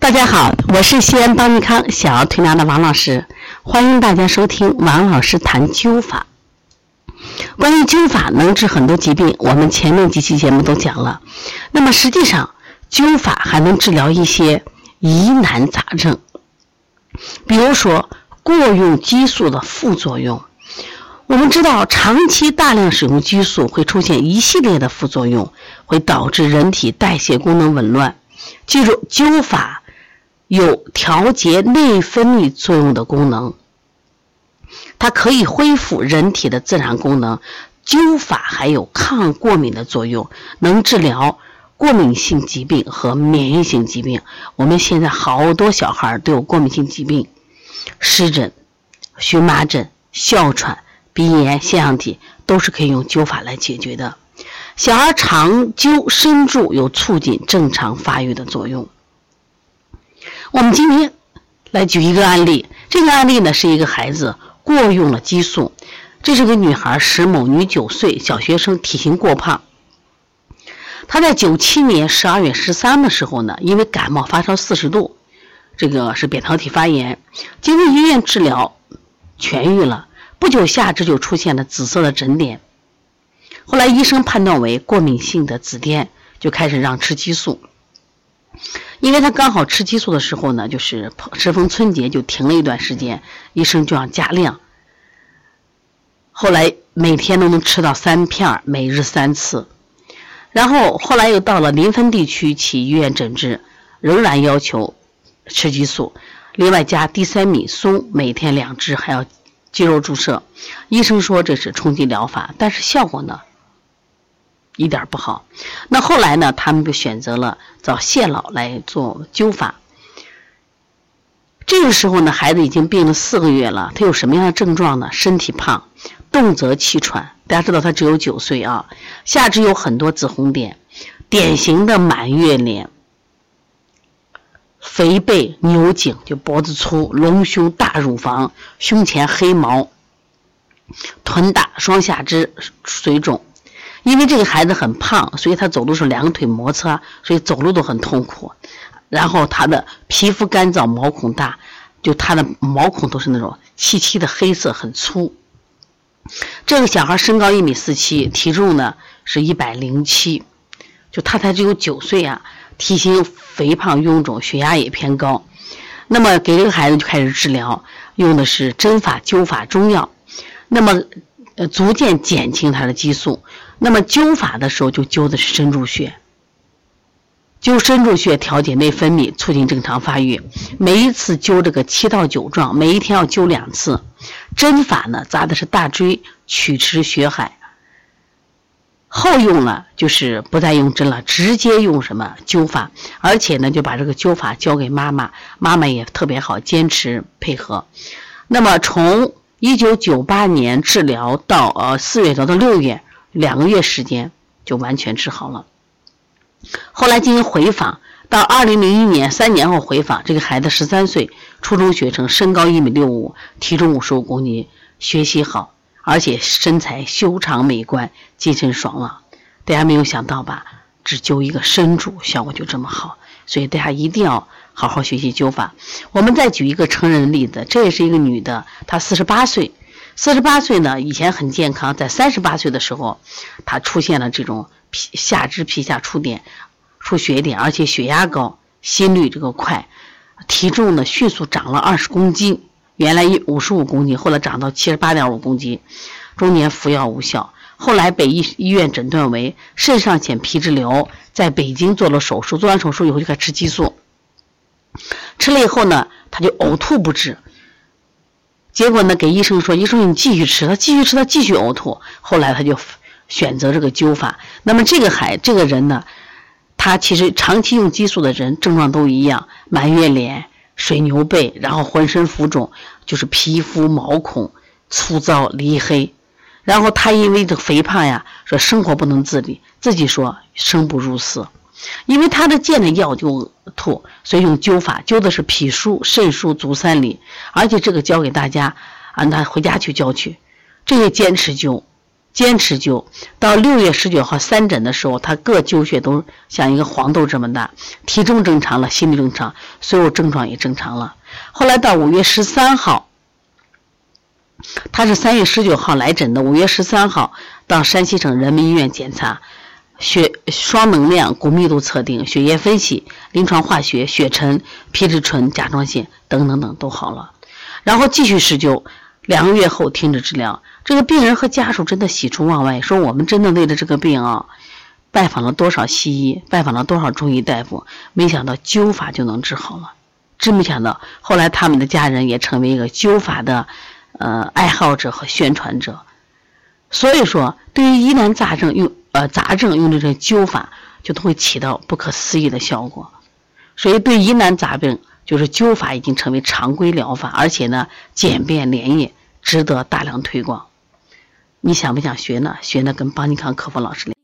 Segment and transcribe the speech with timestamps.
[0.00, 3.26] 大家好，我是西安邦尼康小儿推拿的王老师，
[3.62, 6.26] 欢迎大家收听王老师谈灸法。
[7.58, 11.20] 关于灸法能治很多疾病，我们前面几期节目都讲了。
[11.72, 12.50] 那么实际上，
[12.90, 14.64] 灸法还能治疗一些
[15.00, 16.18] 疑难杂症，
[17.46, 18.08] 比如说
[18.42, 20.40] 过用激素的副作用。
[21.26, 25.52] 我们知道，长期大量使用激素会出现一系列的副作用，
[25.84, 28.16] 会导致人体代谢功能紊乱。
[28.66, 29.82] 记住，灸法
[30.48, 33.54] 有调节内分泌作用的功能，
[34.98, 37.38] 它可以恢复人体的自然功能。
[37.86, 40.28] 灸法还有抗过敏的作用，
[40.58, 41.38] 能治疗
[41.78, 44.20] 过敏性疾病和免疫性疾病。
[44.56, 47.28] 我们现在好多小孩都有过敏性疾病，
[47.98, 48.52] 湿疹、
[49.16, 50.82] 荨麻疹、哮喘、
[51.14, 54.16] 鼻炎、腺样体都是可以用灸法来解决的。
[54.76, 58.86] 小儿长灸深注有促进正常发育的作用。
[60.50, 61.12] 我们今天
[61.72, 65.72] 来举一个案例，这个案例呢是一个孩子过用了激素。
[66.22, 69.62] 这是个女孩石某，女，九岁，小学生，体型过胖。
[71.06, 75.16] 她在九七年十二月十三的时候呢，因为感冒发烧四十度，
[75.76, 77.20] 这个是扁桃体发炎，
[77.60, 78.76] 经过医院治疗
[79.38, 80.06] 痊愈了。
[80.38, 82.60] 不久，下肢就出现了紫色的疹点。
[83.66, 86.08] 后来医生判断为过敏性的紫癜，
[86.40, 87.60] 就开始让吃激素。
[89.00, 94.60] 因为他刚好吃激素的时候呢，就是适逢春节，就停了一段时间，医生就让加量。
[96.32, 99.68] 后来每天都能吃到三片，每日三次。
[100.50, 103.60] 然后后来又到了临汾地区去医院诊治，
[104.00, 104.94] 仍然要求
[105.46, 106.14] 吃激素，
[106.54, 109.24] 另外加地塞米松，每天两支，还要
[109.70, 110.42] 肌肉注射。
[110.88, 113.40] 医生说这是冲击疗法，但是效果呢
[114.78, 115.44] 一点不好。
[115.88, 119.74] 那后来呢，他们就选择了找谢老来做灸法。
[121.66, 125.10] 这个时候呢，孩子已经病了四个月了，他有什么样的症状呢？
[125.12, 125.84] 身体胖。
[126.30, 128.86] 动则气喘，大家知道他只有九岁啊，
[129.24, 130.78] 下肢有很多紫红点，
[131.30, 132.90] 典型的满月脸，
[134.78, 139.88] 肥背牛颈，就脖子粗，隆胸大乳房，胸前黑毛，
[141.24, 142.52] 臀大，双下肢
[142.84, 143.42] 水肿。
[144.02, 148.52] 因为这个孩子很胖，所以他走路是两个腿摩擦，所以走路都很痛苦。
[149.08, 151.58] 然后他的皮肤干燥，毛孔大，
[152.02, 155.34] 就他的毛孔都是那种漆漆的黑色，很粗。
[156.66, 158.94] 这个小孩身高一米四七，体重呢
[159.24, 160.42] 是一百零七，
[161.10, 162.42] 就他才只有九岁啊，
[162.76, 165.44] 体型肥胖臃肿，血压也偏高。
[166.06, 167.82] 那么给这个孩子就开始治疗，
[168.16, 170.10] 用的是针法、灸法、中药，
[170.68, 171.02] 那么
[171.58, 173.44] 呃逐渐减轻他的激素。
[173.78, 176.14] 那么灸法的时候就灸的是深柱穴。
[177.60, 180.40] 灸深柱穴调节内分泌，促进正常发育。
[180.78, 184.00] 每一次灸这个七到九壮，每一天要灸两次。
[184.56, 187.58] 针法呢，扎的是大椎、曲池、血海。
[189.08, 192.92] 后用了就是不再用针了，直接用什么灸法？
[193.20, 197.86] 而且呢，就把这个灸法交给妈妈，妈妈也特别好，坚持配合。
[198.46, 203.02] 那么从一九九八年治疗到呃四月到到六月，
[203.32, 204.30] 两个月时间
[204.64, 205.66] 就完全治好了。
[206.92, 211.30] 后来进行回访，到二零零一年三年后回访，这个孩子十三岁，
[211.60, 214.68] 初中学生，身高一米六五，体重五十五公斤，
[215.00, 219.22] 学习好，而且身材修长美观，精神爽朗。
[219.64, 220.64] 大家没有想到吧？
[221.08, 225.72] 只灸一个深柱，效果就这么好，所以大家一定要好好学习灸法。
[226.12, 229.72] 我们再举一个成人的例子，这也是一个女的，她四十八岁，
[230.16, 233.18] 四十八岁呢，以前很健康，在三十八岁的时候，
[233.64, 234.68] 她出现了这种。
[234.90, 236.42] 皮下肢皮下出点，
[236.98, 239.86] 出血点，而且血压高，心率这个快，
[240.46, 242.62] 体重呢迅速长了二十公斤，
[242.96, 245.80] 原来一五十五公斤，后来长到七十八点五公斤，
[246.38, 253.94] 中年服药无效，后来被医医院诊断为肾上腺皮质瘤，在北京做了手术，做完手术以后就开始吃激素，
[255.38, 257.38] 吃了以后呢，他就呕吐不止，
[258.72, 262.78] 结果呢给医生说，医生你继续吃，他继续吃，他继续呕吐，后来他就。
[263.28, 266.02] 选择这个灸法，那么这个孩这个人呢，
[266.78, 270.46] 他其实长期用激素的人症状都一样，满月脸、
[270.76, 272.72] 水牛背，然后浑身浮肿，
[273.04, 274.50] 就是皮肤毛孔
[274.88, 276.14] 粗糙黧黑，
[276.68, 281.48] 然后他因为这肥胖呀，说生活不能自理，自己说生不如死，
[282.04, 287.20] 因为他的见的药就吐，所以用灸法灸的是脾腧、肾腧、足三里，
[287.52, 288.76] 而且这个教给大家，
[289.16, 290.36] 让他回家去教去，
[290.84, 291.84] 这些坚持灸。
[292.34, 293.06] 坚持灸，
[293.40, 297.70] 到六月十九号三诊的时候，他各灸穴都像一个黄豆这么大，
[298.04, 301.14] 体重正常了，心率正常，所有症状也正常了。
[301.50, 303.07] 后来到五月十三号，
[304.92, 307.32] 他是三月十九号来诊的，五月十三号
[307.66, 309.40] 到山西省人民医院检查，
[309.98, 317.30] 血双能量、骨密度测定、血液分析、临床化学、血沉、皮质醇、甲状腺等等等都好了，
[317.84, 318.84] 然后继续施灸。
[319.22, 324.46] 两个月后停止治疗，这个病人和家属真的喜出望外，说我们真的为了这个病啊，
[325.10, 327.84] 拜访了多少西医，拜访了多少中医大夫，
[328.14, 329.92] 没想到灸法就能治好了，
[330.38, 331.02] 真没想到。
[331.20, 333.68] 后来他们的家人也成为一个灸法的
[334.18, 336.00] 呃爱好者和宣传者。
[336.90, 340.70] 所以说，对于疑难杂症用呃杂症用的这灸法，
[341.02, 343.10] 就都会起到不可思议的效果。
[343.76, 349.12] 所以对疑难杂病，就是灸法已经成为常规疗法，而且呢简便连夜。
[349.40, 350.66] 值得大量推广，
[351.60, 352.58] 你想不想学呢？
[352.60, 354.17] 学呢，跟邦尼康客服老师聊。